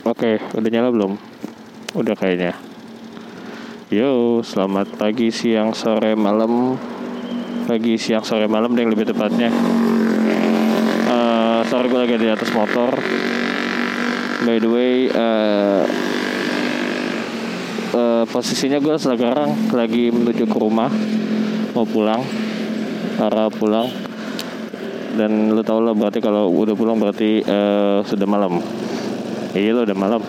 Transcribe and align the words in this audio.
Oke, 0.00 0.40
udah 0.56 0.70
nyala 0.72 0.88
belum? 0.88 1.12
Udah 1.92 2.16
kayaknya. 2.16 2.56
Yo, 3.92 4.40
selamat 4.40 4.96
pagi, 4.96 5.28
siang, 5.28 5.76
sore, 5.76 6.16
malam. 6.16 6.80
Pagi, 7.68 8.00
siang, 8.00 8.24
sore, 8.24 8.48
malam 8.48 8.72
deh 8.72 8.88
lebih 8.88 9.12
tepatnya. 9.12 9.52
Uh, 11.04 11.60
sorry 11.68 11.92
gue 11.92 12.00
lagi 12.00 12.16
di 12.16 12.32
atas 12.32 12.48
motor. 12.56 12.96
By 14.48 14.56
the 14.56 14.70
way, 14.72 15.12
uh, 15.12 15.84
uh, 17.92 18.24
posisinya 18.24 18.80
gue 18.80 18.96
sekarang 18.96 19.68
lagi 19.68 20.08
menuju 20.08 20.48
ke 20.48 20.56
rumah, 20.56 20.88
mau 21.76 21.84
pulang, 21.84 22.24
arah 23.20 23.52
pulang. 23.52 23.92
Dan 25.12 25.52
lu 25.52 25.60
tau 25.60 25.84
lah 25.84 25.92
berarti 25.92 26.24
kalau 26.24 26.48
udah 26.48 26.72
pulang 26.72 26.96
berarti 26.96 27.44
uh, 27.44 28.00
sudah 28.00 28.24
malam 28.24 28.64
iya 29.54 29.74
lo 29.74 29.82
udah 29.82 29.98
malam. 29.98 30.22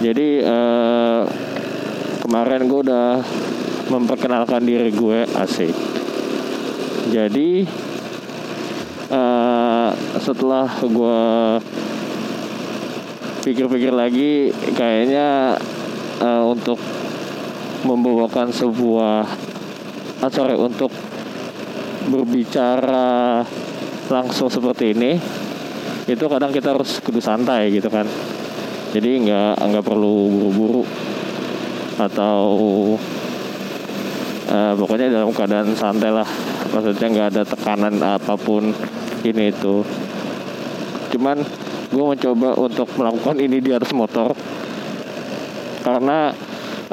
Jadi 0.00 0.44
uh, 0.44 1.24
kemarin 2.24 2.68
gue 2.68 2.80
udah 2.84 3.20
memperkenalkan 3.88 4.64
diri 4.64 4.92
gue 4.92 5.24
asik. 5.36 5.72
Jadi 7.12 7.64
uh, 9.12 9.90
setelah 10.20 10.68
gue 10.82 11.20
pikir-pikir 13.46 13.94
lagi 13.94 14.50
kayaknya 14.74 15.54
uh, 16.18 16.44
untuk 16.50 16.82
membawakan 17.86 18.50
sebuah 18.50 19.22
ah, 20.18 20.56
untuk 20.58 20.90
berbicara 22.10 23.42
langsung 24.10 24.50
seperti 24.50 24.98
ini 24.98 25.12
itu 26.06 26.24
kadang 26.30 26.54
kita 26.54 26.70
harus 26.70 27.02
kudu 27.02 27.18
santai 27.18 27.74
gitu 27.74 27.90
kan. 27.90 28.06
Jadi 28.94 29.26
nggak 29.26 29.58
nggak 29.58 29.84
perlu 29.84 30.30
buru-buru. 30.30 30.82
Atau 31.98 32.44
uh, 34.46 34.72
pokoknya 34.78 35.10
dalam 35.10 35.34
keadaan 35.34 35.74
santai 35.74 36.14
lah. 36.14 36.28
Maksudnya 36.70 37.06
nggak 37.10 37.28
ada 37.34 37.42
tekanan 37.42 37.94
apa 38.06 38.38
pun 38.38 38.70
ini 39.26 39.50
itu. 39.50 39.82
Cuman 41.10 41.42
gue 41.90 42.04
mencoba 42.06 42.54
untuk 42.54 42.86
melakukan 42.94 43.36
ini 43.42 43.58
di 43.58 43.74
atas 43.74 43.90
motor. 43.90 44.30
Karena 45.82 46.30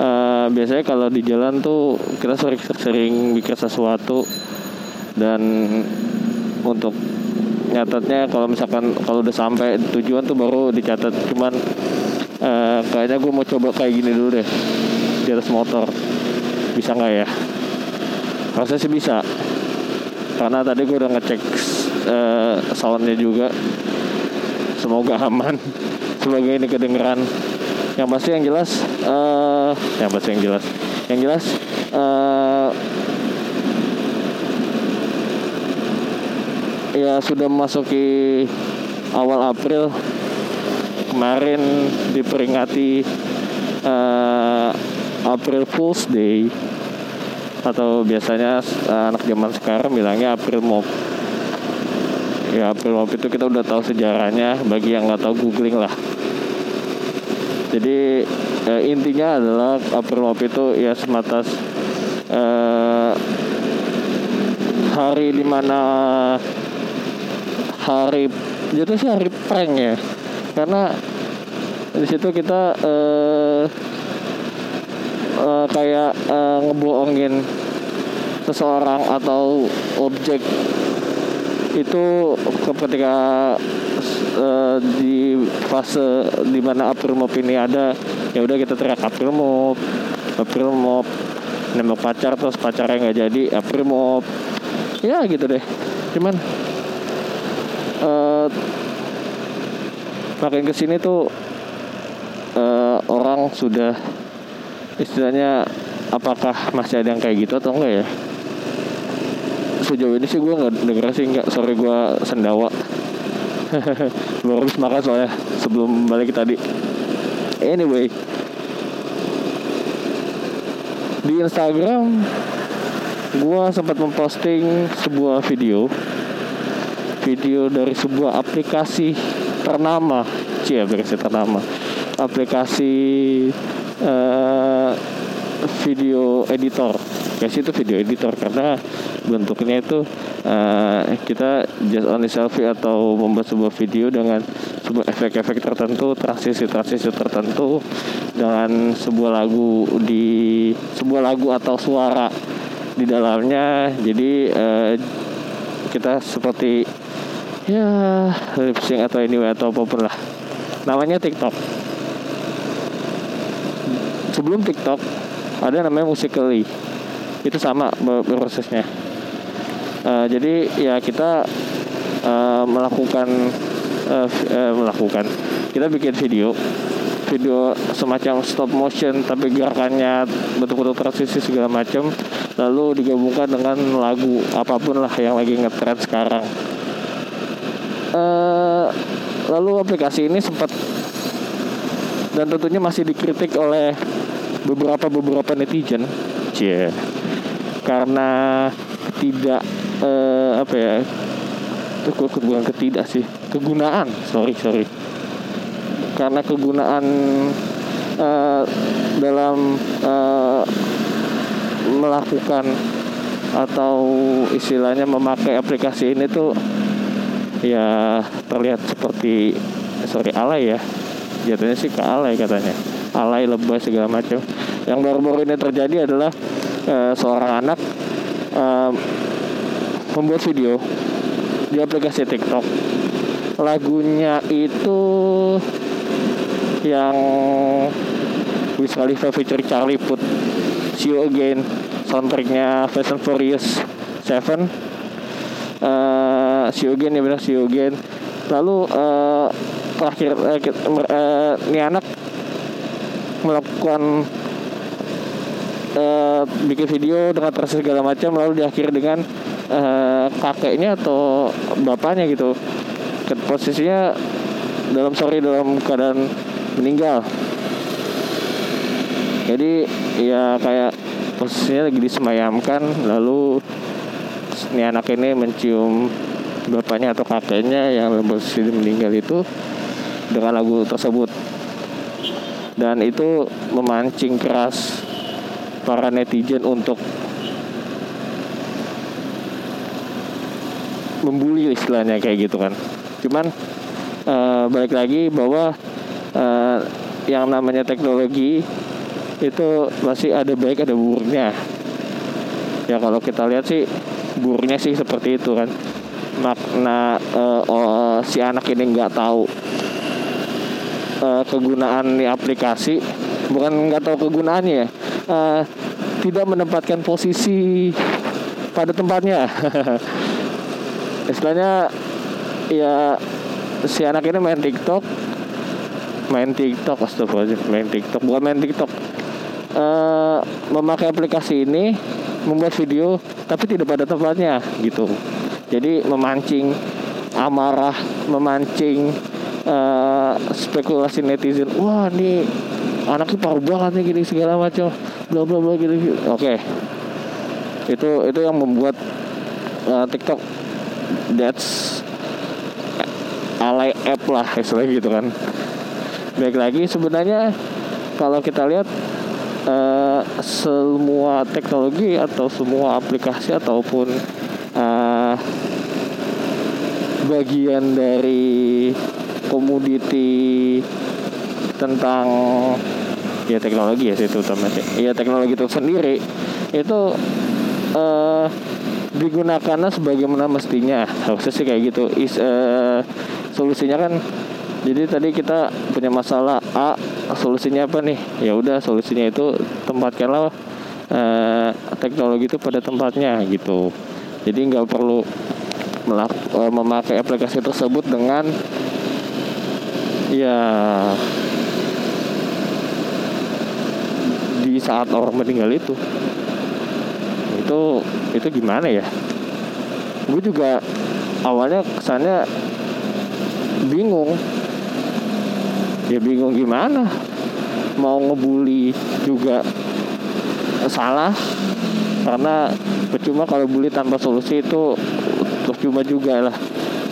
uh, 0.01 0.49
biasanya 0.49 0.81
kalau 0.81 1.13
di 1.13 1.21
jalan 1.21 1.61
tuh 1.61 2.01
kita 2.17 2.33
sering 2.33 2.61
sering 2.81 3.13
bikin 3.37 3.53
sesuatu. 3.53 4.25
Dan 5.13 5.41
untuk 6.65 6.97
nyatetnya 7.71 8.27
kalau 8.27 8.47
misalkan 8.51 8.91
kalau 9.07 9.23
udah 9.23 9.31
sampai 9.31 9.79
tujuan 9.95 10.25
tuh 10.27 10.35
baru 10.35 10.73
dicatat. 10.73 11.13
Cuman 11.31 11.53
uh, 12.43 12.79
kayaknya 12.91 13.17
gue 13.21 13.31
mau 13.31 13.45
coba 13.47 13.71
kayak 13.71 13.91
gini 14.03 14.11
dulu 14.11 14.39
deh 14.41 14.47
di 15.23 15.29
atas 15.31 15.47
motor. 15.47 15.87
Bisa 16.75 16.97
nggak 16.97 17.11
ya? 17.23 17.27
Rasanya 18.57 18.79
sih 18.81 18.91
bisa. 18.91 19.17
Karena 20.35 20.65
tadi 20.65 20.81
gue 20.83 20.97
udah 20.97 21.11
ngecek 21.13 21.39
uh, 22.09 22.55
soundnya 22.75 23.15
juga. 23.15 23.47
Semoga 24.81 25.15
aman. 25.21 25.55
Semoga 26.21 26.51
ini 26.51 26.67
kedengeran. 26.67 27.23
Yang 27.93 28.07
pasti 28.09 28.29
yang 28.33 28.43
jelas 28.43 28.69
uh, 29.05 29.71
yang 30.01 30.09
pasti 30.11 30.27
yang 30.35 30.41
jelas. 30.41 30.63
Yang 31.07 31.19
jelas 31.29 31.43
uh, 31.93 32.52
ya 36.93 37.17
sudah 37.19 37.49
memasuki 37.49 38.45
awal 39.11 39.49
April. 39.49 39.89
Kemarin 41.09 41.61
diperingati 42.13 43.05
uh, 43.85 44.69
April 45.25 45.65
Fool's 45.65 46.05
Day. 46.09 46.49
Atau 47.65 48.05
biasanya 48.05 48.61
uh, 48.89 49.13
anak 49.13 49.25
zaman 49.25 49.51
sekarang 49.53 49.91
bilangnya 49.93 50.37
April 50.37 50.61
Mop. 50.61 50.85
Ya 52.53 52.69
April 52.69 52.97
Mop 52.97 53.09
itu 53.13 53.25
kita 53.29 53.49
udah 53.49 53.65
tahu 53.65 53.81
sejarahnya. 53.81 54.61
Bagi 54.65 54.93
yang 54.93 55.09
nggak 55.09 55.21
tahu 55.21 55.49
googling 55.49 55.77
lah. 55.77 55.93
Jadi 57.73 58.25
uh, 58.69 58.81
intinya 58.85 59.41
adalah 59.41 59.73
April 59.97 60.29
Mop 60.29 60.37
itu 60.41 60.77
ya 60.77 60.93
semata 60.93 61.41
uh, 62.29 63.13
hari 64.93 65.33
di 65.33 65.41
mana 65.41 65.81
hari 67.83 68.31
itu 68.71 68.93
sih 68.95 69.11
hari 69.11 69.27
prank 69.27 69.71
ya. 69.75 69.95
Karena 70.55 70.95
di 71.93 72.05
situ 72.07 72.31
kita 72.31 72.73
uh, 72.79 73.63
uh, 75.37 75.65
kayak 75.69 76.11
uh, 76.31 76.59
ngebohongin 76.63 77.43
seseorang 78.47 79.07
atau 79.07 79.67
objek 79.99 80.39
itu 81.73 82.05
ketika 82.81 83.15
uh, 84.37 84.77
di 85.01 85.41
fase 85.71 86.29
di 86.49 86.61
mana 86.61 86.93
April 86.93 87.17
Mop 87.17 87.33
ini 87.33 87.57
ada 87.57 87.97
ya 88.33 88.45
udah 88.45 88.57
kita 88.61 88.77
teriak 88.77 89.01
April 89.01 89.33
Mop 89.33 89.77
April 90.37 90.69
Mop 90.69 91.05
nembak 91.73 91.99
pacar 92.01 92.37
terus 92.37 92.53
pacarnya 92.57 93.09
nggak 93.09 93.17
jadi 93.17 93.41
April 93.57 93.83
Mop. 93.85 94.23
Ya 95.01 95.25
gitu 95.25 95.49
deh. 95.49 95.61
Cuman 96.13 96.37
uh, 98.03 98.47
makin 100.43 100.67
ke 100.67 100.73
sini 100.75 100.99
tuh 100.99 101.31
uh, 102.59 102.99
orang 103.07 103.47
sudah 103.55 103.95
istilahnya 104.99 105.63
apakah 106.11 106.53
masih 106.75 107.01
ada 107.01 107.15
yang 107.15 107.21
kayak 107.23 107.47
gitu 107.47 107.57
atau 107.57 107.73
enggak 107.73 108.03
ya? 108.03 108.05
Sejauh 109.83 110.15
ini 110.15 110.27
sih 110.27 110.39
gue 110.39 110.53
nggak 110.53 110.73
denger 110.83 111.05
sih 111.15 111.25
nggak 111.31 111.47
sorry 111.49 111.73
gue 111.73 111.97
sendawa. 112.27 112.69
Baru 114.45 114.61
habis 114.61 114.77
makan 114.77 115.01
soalnya 115.01 115.29
sebelum 115.63 116.05
balik 116.05 116.35
tadi. 116.35 116.59
Anyway. 117.63 118.11
Di 121.23 121.39
Instagram 121.39 122.19
gue 123.33 123.61
sempat 123.73 123.97
memposting 123.97 124.91
sebuah 125.01 125.41
video 125.41 125.89
video 127.23 127.71
dari 127.71 127.95
sebuah 127.95 128.35
aplikasi 128.35 129.15
ternama. 129.63 130.27
Cie 130.67 130.83
aplikasi 130.83 131.15
ternama. 131.15 131.63
Aplikasi 132.19 132.93
uh, 134.03 134.91
video 135.87 136.43
editor. 136.51 136.99
Guys 137.39 137.55
itu 137.55 137.71
video 137.71 137.97
editor 137.99 138.35
karena 138.35 138.75
bentuknya 139.23 139.79
itu 139.79 140.03
uh, 140.43 141.01
kita 141.23 141.67
just 141.87 142.07
only 142.07 142.27
selfie 142.27 142.67
atau 142.67 143.15
membuat 143.15 143.47
sebuah 143.47 143.71
video 143.71 144.11
dengan 144.11 144.43
sebuah 144.83 145.07
efek-efek 145.07 145.63
tertentu 145.63 146.11
transisi-transisi 146.15 147.07
tertentu 147.15 147.79
dengan 148.35 148.91
sebuah 148.91 149.31
lagu 149.43 149.87
di 150.03 150.71
sebuah 150.99 151.23
lagu 151.23 151.55
atau 151.55 151.75
suara 151.79 152.27
di 152.93 153.07
dalamnya. 153.07 153.91
Jadi 153.95 154.31
uh, 154.51 154.93
kita 155.91 156.19
seperti 156.19 157.02
ya 157.63 157.87
lip 158.59 158.75
sync 158.83 159.07
atau 159.07 159.23
anyway 159.23 159.51
atau 159.51 159.71
apa 159.71 159.81
pun 159.87 160.01
lah. 160.03 160.15
Namanya 160.83 161.15
TikTok. 161.15 161.53
Sebelum 164.35 164.59
TikTok 164.65 164.99
ada 165.63 165.85
namanya 165.85 166.09
Musically 166.09 166.67
itu 167.43 167.57
sama 167.59 167.91
prosesnya. 168.27 168.83
Uh, 170.03 170.27
jadi 170.27 170.67
ya 170.75 170.95
kita 170.99 171.47
uh, 172.27 172.63
melakukan 172.67 173.27
uh, 174.11 174.27
uh, 174.27 174.71
melakukan. 174.75 175.23
Kita 175.71 175.87
bikin 175.87 176.15
video. 176.19 176.51
Video 177.31 177.73
semacam 177.95 178.43
stop 178.43 178.69
motion 178.75 179.23
tapi 179.23 179.49
gerakannya 179.49 180.27
betul-betul 180.59 180.93
transisi 180.99 181.39
segala 181.39 181.71
macam. 181.71 182.11
Lalu 182.59 183.01
digabungkan 183.01 183.47
dengan 183.47 183.79
lagu 183.97 184.43
apa 184.53 184.75
pun 184.77 184.99
lah 184.99 185.13
yang 185.17 185.39
lagi 185.39 185.57
ngetrend 185.57 186.03
sekarang 186.03 186.45
uh, 188.13 188.87
lalu 189.49 189.81
aplikasi 189.81 190.29
ini 190.29 190.39
sempat 190.39 190.69
dan 192.33 192.49
tentunya 192.49 192.81
masih 192.81 193.05
dikritik 193.05 193.53
oleh 193.57 193.93
beberapa 194.65 195.05
beberapa 195.11 195.53
netizen, 195.53 196.07
cie, 196.55 196.89
karena 197.85 198.69
tidak 199.21 199.61
uh, 200.01 200.57
apa 200.57 200.73
ya, 200.73 200.93
itu 202.01 202.11
bukan 202.41 202.63
ketidak 202.73 203.05
sih, 203.05 203.21
kegunaan, 203.53 204.09
sorry 204.25 204.57
sorry, 204.57 204.87
karena 206.17 206.41
kegunaan 206.41 207.05
uh, 208.17 208.63
dalam 209.21 209.77
uh, 210.01 210.65
melakukan 211.93 212.65
atau 213.53 213.95
istilahnya 214.49 215.05
memakai 215.05 215.53
aplikasi 215.53 216.17
ini 216.17 216.25
tuh 216.25 216.57
ya 217.63 218.19
terlihat 218.51 218.83
seperti 218.83 219.55
sorry 220.05 220.35
alay 220.35 220.75
ya. 220.75 220.79
Jatuhnya 221.47 221.75
sih 221.75 221.89
ke 221.89 222.03
alay 222.03 222.35
katanya. 222.35 222.75
Alay 223.15 223.47
lebay 223.47 223.79
segala 223.79 224.11
macam. 224.11 224.39
Yang 224.83 224.99
baru-baru 224.99 225.47
ini 225.47 225.55
terjadi 225.55 225.95
adalah 226.05 226.31
uh, 226.87 227.13
seorang 227.15 227.51
anak 227.63 227.79
uh, 228.55 228.91
membuat 230.19 230.43
video 230.43 230.77
di 231.71 231.79
aplikasi 231.79 232.27
TikTok. 232.27 232.63
Lagunya 233.63 234.43
itu 234.51 235.01
yang 236.83 237.15
Wiz 238.75 238.91
Khalifa 238.91 239.31
feature 239.31 239.63
Charlie 239.63 240.01
Puth 240.01 240.19
See 240.99 241.15
You 241.15 241.23
Again 241.27 241.63
soundtracknya 242.13 242.85
and 242.91 243.21
Furious 243.23 243.81
7 244.27 244.67
uh, 245.81 246.42
You 246.71 246.95
Again 246.95 247.17
ya 247.17 247.21
benar 247.25 247.41
You 247.43 247.65
Again 247.67 247.97
lalu 248.51 248.87
uh, 248.91 249.47
terakhir 249.99 250.35
uh, 250.35 250.59
uh, 250.59 251.55
ini 251.71 251.79
anak 251.79 252.03
melakukan 253.43 254.23
uh, 255.95 256.43
bikin 256.67 256.87
video 256.87 257.31
dengan 257.31 257.51
proses 257.51 257.79
segala 257.79 258.01
macam 258.03 258.35
lalu 258.35 258.63
diakhiri 258.63 258.91
dengan 258.91 259.19
uh, 259.69 260.27
kakeknya 260.39 260.95
atau 260.99 261.51
bapaknya 261.83 262.27
gitu. 262.27 262.55
Posisinya 263.47 264.13
dalam 264.91 265.15
sorry 265.15 265.39
dalam 265.39 265.79
keadaan 265.79 266.27
meninggal. 266.79 267.23
Jadi 269.43 269.87
ya 270.23 270.55
kayak 270.59 270.91
posisinya 271.39 271.91
lagi 271.91 271.99
disemayamkan 271.99 272.81
lalu 273.03 273.59
ini 274.71 274.83
anak 274.85 275.11
ini 275.11 275.35
mencium 275.35 276.07
bapaknya 276.69 277.11
atau 277.11 277.25
kakeknya 277.27 277.91
yang 277.91 278.15
dalam 278.15 278.27
meninggal 278.79 279.11
itu 279.11 279.43
dengan 280.31 280.55
lagu 280.55 280.87
tersebut. 280.87 281.27
Dan 282.73 283.05
itu 283.05 283.45
memancing 283.69 284.39
keras 284.41 285.05
para 285.83 286.09
netizen 286.09 286.63
untuk 286.65 286.97
membuli 291.23 291.71
istilahnya 291.71 292.19
kayak 292.19 292.49
gitu 292.49 292.57
kan. 292.59 292.73
Cuman 293.23 293.45
uh, 294.27 294.65
balik 294.67 294.91
lagi 294.91 295.29
bahwa 295.29 295.71
uh, 296.35 296.77
yang 297.29 297.47
namanya 297.47 297.87
teknologi 297.87 298.59
itu 299.39 299.69
masih 300.03 300.35
ada 300.35 300.51
baik 300.55 300.83
ada 300.83 300.95
buruknya. 300.95 301.55
Ya 302.87 302.99
kalau 302.99 303.23
kita 303.23 303.47
lihat 303.47 303.63
sih 303.63 303.87
buruknya 304.43 304.75
sih 304.75 304.91
seperti 304.91 305.39
itu 305.39 305.55
kan 305.55 305.69
makna 306.41 307.21
uh, 307.35 307.61
uh, 307.65 308.17
si 308.25 308.41
anak 308.41 308.65
ini 308.73 308.95
nggak 308.95 309.13
tahu 309.13 309.45
uh, 311.21 311.43
kegunaan 311.45 312.17
nih 312.17 312.29
aplikasi 312.31 312.97
bukan 313.53 313.91
nggak 313.91 314.01
tahu 314.01 314.29
kegunaannya 314.29 314.73
ya 314.73 314.87
uh, 315.29 315.61
tidak 316.23 316.45
menempatkan 316.47 317.03
posisi 317.03 317.91
pada 318.71 318.95
tempatnya. 318.95 319.45
Istilahnya 321.31 321.91
ya 322.71 323.19
si 323.87 324.07
anak 324.07 324.23
ini 324.27 324.39
main 324.39 324.59
TikTok 324.59 325.03
main 326.31 326.55
TikTok 326.55 327.03
astagfirullahaladzim 327.03 327.59
main 327.67 327.87
TikTok 327.91 328.21
bukan 328.23 328.41
main 328.41 328.59
TikTok 328.63 328.89
uh, 329.75 330.39
memakai 330.71 331.11
aplikasi 331.11 331.67
ini 331.67 331.95
membuat 332.47 332.71
video 332.75 333.19
tapi 333.45 333.67
tidak 333.67 333.87
pada 333.87 334.07
tempatnya 334.07 334.63
gitu 334.79 335.07
jadi 335.73 336.05
memancing 336.05 336.69
amarah 337.33 337.97
memancing 338.29 339.09
uh, 339.65 340.37
spekulasi 340.53 341.25
netizen 341.25 341.65
wah 341.81 342.05
ini 342.13 342.45
anaknya 343.09 343.37
parah 343.41 343.63
banget 343.63 343.91
nih 343.97 344.03
gini 344.13 344.21
segala 344.21 344.53
macam 344.53 344.93
bla 345.33 345.41
bla 345.41 345.57
bla 345.57 345.73
gitu. 345.81 346.13
oke 346.29 346.37
okay. 346.37 346.57
itu 347.89 348.09
itu 348.29 348.39
yang 348.45 348.53
membuat 348.53 348.93
uh, 349.89 350.05
TikTok 350.05 350.37
that's 351.33 351.99
alay 353.57 353.97
app 354.05 354.21
lah 354.29 354.45
istilahnya 354.53 355.01
gitu 355.01 355.09
kan 355.09 355.25
baik 356.37 356.53
lagi 356.53 356.85
sebenarnya 356.85 357.49
kalau 358.21 358.45
kita 358.45 358.69
lihat 358.69 358.85
uh, 359.65 360.21
semua 360.45 361.41
teknologi 361.49 362.13
atau 362.13 362.45
semua 362.45 363.01
aplikasi 363.01 363.57
ataupun 363.57 364.11
uh, 365.35 365.39
bagian 367.27 367.97
dari 367.97 368.93
komoditi 369.49 370.79
tentang 371.77 372.27
ya 373.49 373.59
teknologi 373.59 374.07
ya 374.07 374.15
itu 374.15 374.39
utamanya 374.39 374.83
ya 374.95 375.11
teknologi 375.11 375.53
itu 375.53 375.67
sendiri 375.67 376.15
itu 376.73 376.99
uh, 377.93 378.47
digunakannya 379.13 379.93
sebagaimana 379.93 380.49
mestinya. 380.49 381.05
Harusnya 381.05 381.53
sih 381.53 381.65
kayak 381.65 381.93
gitu. 381.93 382.03
Is 382.17 382.35
uh, 382.41 383.05
solusinya 383.53 384.09
kan 384.09 384.17
jadi 384.83 385.07
tadi 385.07 385.31
kita 385.31 385.71
punya 385.95 386.09
masalah 386.11 386.59
A 386.75 386.97
solusinya 387.37 387.85
apa 387.85 388.01
nih? 388.01 388.19
Ya 388.41 388.57
udah 388.57 388.81
solusinya 388.81 389.29
itu 389.29 389.55
tempatkanlah 389.85 390.49
uh, 391.13 391.69
teknologi 392.01 392.49
itu 392.49 392.57
pada 392.57 392.81
tempatnya 392.81 393.39
gitu 393.47 393.93
jadi 394.43 394.59
nggak 394.67 394.87
perlu 394.91 395.23
uh, 396.07 396.71
memakai 396.71 397.15
aplikasi 397.15 397.63
tersebut 397.63 398.03
dengan 398.03 398.43
ya 400.27 400.59
di 404.63 404.75
saat 404.83 405.07
orang 405.15 405.35
meninggal 405.35 405.71
itu. 405.71 405.95
Itu 407.63 408.03
itu 408.35 408.47
gimana 408.51 408.91
ya? 408.91 409.05
Gue 410.27 410.43
juga 410.43 410.83
awalnya 411.47 411.79
kesannya 411.99 412.43
bingung. 413.87 414.35
Ya 416.11 416.19
bingung 416.19 416.51
gimana? 416.51 417.07
Mau 417.95 418.19
ngebully 418.19 418.91
juga 419.23 419.63
salah 420.91 421.31
karena 422.27 422.67
percuma 423.13 423.45
kalau 423.45 423.69
bully 423.69 423.93
tanpa 423.93 424.17
solusi 424.17 424.65
itu 424.65 424.97
percuma 425.69 426.01
juga 426.01 426.49
lah. 426.49 426.55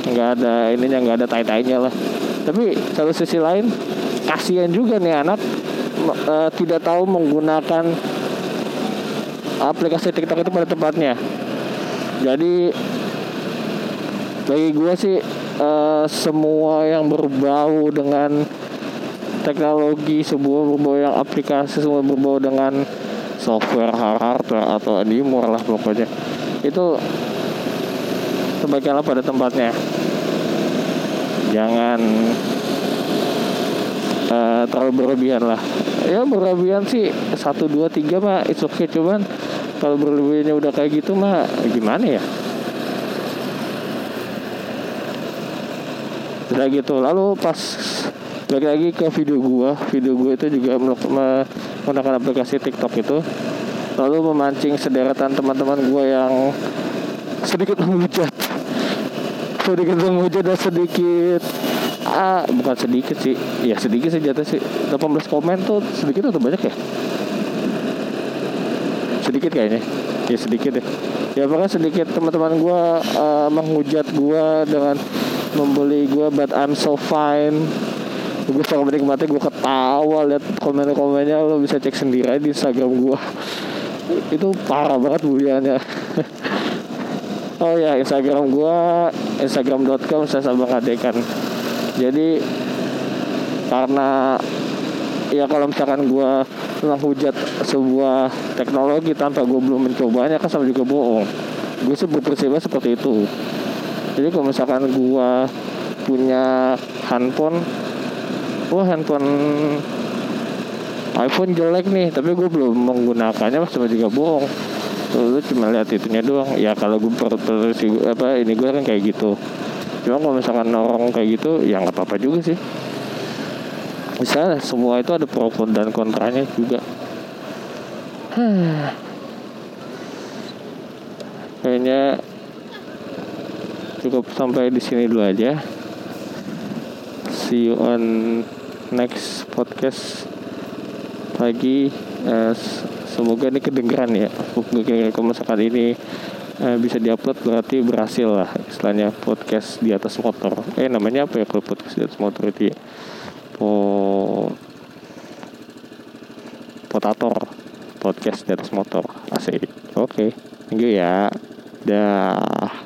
Nggak 0.01 0.27
ada 0.41 0.73
ininya 0.73 0.97
nggak 0.97 1.17
ada 1.21 1.27
tai 1.29 1.45
tainya 1.45 1.77
lah. 1.77 1.93
Tapi 2.41 2.73
satu 2.97 3.13
sisi 3.13 3.37
lain 3.37 3.69
kasihan 4.25 4.65
juga 4.73 4.97
nih 4.97 5.21
anak 5.21 5.37
e, 6.09 6.35
tidak 6.57 6.81
tahu 6.81 7.05
menggunakan 7.05 7.85
aplikasi 9.61 10.09
TikTok 10.09 10.41
itu 10.41 10.49
pada 10.49 10.65
tempatnya. 10.65 11.13
Jadi 12.25 12.73
bagi 14.49 14.69
gue 14.73 14.93
sih 14.97 15.17
e, 15.61 15.69
semua 16.09 16.89
yang 16.89 17.05
berbau 17.05 17.93
dengan 17.93 18.41
teknologi 19.45 20.25
sebuah 20.25 20.61
berbau 20.65 20.97
yang 20.97 21.13
aplikasi 21.13 21.81
semua 21.81 22.01
berbau 22.01 22.41
dengan 22.41 22.81
software 23.41 23.89
hardware 23.89 24.77
atau 24.77 25.01
animor 25.01 25.49
lah 25.49 25.61
pokoknya. 25.65 26.05
Itu 26.61 27.01
sebaiknya 28.61 29.01
pada 29.01 29.25
tempatnya. 29.25 29.73
Jangan 31.49 31.99
uh, 34.29 34.63
terlalu 34.69 34.91
berlebihan 34.93 35.41
lah. 35.41 35.57
Ya 36.05 36.21
berlebihan 36.21 36.85
sih. 36.85 37.09
Satu 37.33 37.65
dua 37.65 37.89
tiga 37.89 38.21
mah 38.21 38.45
itu 38.45 38.69
oke 38.69 38.77
okay. 38.77 38.87
cuman 38.87 39.25
kalau 39.81 39.97
berlebihannya 39.97 40.53
udah 40.53 40.69
kayak 40.69 41.01
gitu 41.01 41.17
mah 41.17 41.49
gimana 41.65 42.21
ya? 42.21 42.23
Udah 46.53 46.65
gitu. 46.69 47.01
Lalu 47.01 47.33
pas 47.41 47.57
balik 48.51 48.67
lagi 48.67 48.89
ke 48.91 49.07
video 49.15 49.39
gua 49.39 49.79
video 49.89 50.11
gua 50.11 50.35
itu 50.35 50.51
juga 50.51 50.75
menggunakan 51.81 52.21
aplikasi 52.21 52.61
TikTok 52.61 52.93
itu 53.01 53.17
lalu 53.97 54.17
memancing 54.31 54.77
sederetan 54.77 55.33
teman-teman 55.33 55.77
gua 55.89 56.03
yang 56.05 56.31
sedikit 57.43 57.81
menghujat. 57.81 58.31
Sedikit 59.61 59.97
menghujat 59.97 60.43
dan 60.45 60.57
sedikit 60.57 61.41
ah 62.05 62.45
bukan 62.49 62.75
sedikit 62.77 63.17
sih. 63.17 63.35
Ya 63.65 63.77
sedikit 63.77 64.13
sih 64.13 64.21
jatuh 64.21 64.45
sih. 64.45 64.61
18 64.89 64.97
komen 65.25 65.57
tuh 65.65 65.81
sedikit 65.97 66.29
atau 66.29 66.41
banyak 66.41 66.61
ya? 66.61 66.73
Sedikit 69.21 69.51
kayaknya. 69.53 69.81
Ya 70.29 70.37
sedikit 70.37 70.71
deh. 70.77 70.85
Ya 71.37 71.47
pokoknya 71.47 71.71
sedikit 71.71 72.07
teman-teman 72.11 72.59
gue 72.59 72.81
uh, 73.17 73.49
menghujat 73.49 74.07
gue 74.11 74.45
dengan 74.67 74.95
membeli 75.55 76.07
gue 76.07 76.27
but 76.31 76.51
I'm 76.51 76.75
so 76.75 76.95
fine. 76.95 77.67
Gue 78.49 78.63
sangat 78.67 78.91
menikmati 78.91 79.29
gue 79.29 79.39
ketawa 79.61 80.25
lihat 80.25 80.43
komen-komennya 80.57 81.37
lo 81.37 81.61
bisa 81.61 81.77
cek 81.77 81.93
sendiri 81.93 82.33
di 82.41 82.49
Instagram 82.49 82.89
gue 82.97 83.19
itu 84.33 84.49
parah 84.65 84.97
banget 84.97 85.21
buliannya. 85.21 85.77
Oh 87.61 87.77
ya 87.77 87.93
Instagram 87.93 88.49
gue 88.49 88.77
instagram.com 89.45 90.25
saya 90.25 90.41
sama 90.41 90.65
kadekan 90.65 91.13
jadi 91.93 92.41
karena 93.69 94.33
ya 95.29 95.45
kalau 95.45 95.69
misalkan 95.69 96.09
gue 96.09 96.29
menghujat 96.81 97.35
sebuah 97.69 98.33
teknologi 98.57 99.13
tanpa 99.13 99.45
gue 99.45 99.61
belum 99.61 99.85
mencobanya 99.85 100.41
kan 100.41 100.49
sama 100.49 100.65
juga 100.65 100.81
bohong. 100.81 101.29
Gue 101.85 101.93
sih 101.93 102.09
berprinsipnya 102.09 102.57
seperti 102.57 102.97
itu. 102.97 103.29
Jadi 104.17 104.27
kalau 104.33 104.49
misalkan 104.49 104.89
gue 104.89 105.29
punya 106.09 106.73
handphone 107.05 107.61
wah 108.71 108.87
handphone 108.87 109.27
iPhone 111.19 111.51
jelek 111.53 111.91
nih 111.91 112.07
tapi 112.09 112.31
gue 112.33 112.47
belum 112.47 112.71
menggunakannya 112.71 113.67
sama 113.67 113.85
juga 113.91 114.07
bohong. 114.07 114.47
Lu 115.11 115.43
cuma 115.43 115.67
lihat 115.69 115.91
itunya 115.91 116.23
doang. 116.23 116.55
Ya 116.55 116.71
kalau 116.71 116.97
gue 116.97 117.11
terus 117.11 117.77
apa 118.07 118.39
ini 118.39 118.55
gue 118.55 118.69
kan 118.71 118.81
kayak 118.81 119.11
gitu. 119.11 119.35
Cuma 120.07 120.17
kalau 120.17 120.33
misalkan 120.39 120.71
orang 120.71 121.11
kayak 121.11 121.37
gitu 121.37 121.61
ya 121.67 121.83
nggak 121.83 121.93
apa-apa 121.93 122.15
juga 122.17 122.41
sih. 122.41 122.57
Bisa 124.17 124.57
semua 124.63 125.03
itu 125.03 125.11
ada 125.11 125.27
pro 125.27 125.51
dan 125.69 125.91
kontranya 125.91 126.47
juga. 126.55 126.79
Kayaknya 131.61 132.17
cukup 134.01 134.25
sampai 134.33 134.73
di 134.73 134.81
sini 134.81 135.05
dulu 135.05 135.21
aja. 135.21 135.61
See 137.29 137.69
you 137.69 137.77
on 137.77 138.01
next 138.91 139.47
podcast 139.49 140.27
lagi. 141.39 141.89
Uh, 142.27 142.53
semoga 143.07 143.47
ini 143.47 143.63
kedengeran 143.63 144.11
ya. 144.13 144.29
Kalau 145.15 145.31
misalkan 145.31 145.59
ini. 145.63 145.95
Uh, 146.61 146.77
bisa 146.77 147.01
diupload 147.01 147.41
berarti 147.41 147.81
berhasil 147.81 148.29
lah 148.29 148.45
istilahnya 148.69 149.09
podcast 149.09 149.81
di 149.81 149.97
atas 149.97 150.21
motor. 150.21 150.61
Eh 150.77 150.85
namanya 150.85 151.25
apa 151.25 151.41
ya 151.41 151.45
kalau 151.49 151.65
podcast 151.65 151.97
di 151.97 152.05
atas 152.05 152.21
motor 152.21 152.53
itu 152.53 152.69
ya? 152.69 152.77
Po 153.57 153.71
potator. 156.85 157.49
Podcast 157.97 158.45
di 158.45 158.53
atas 158.53 158.69
motor. 158.69 159.09
Asik. 159.33 159.65
Oke 159.97 160.05
okay. 160.05 160.29
thank 160.69 160.85
you 160.85 160.93
ya. 160.93 161.33
Dah 161.81 162.80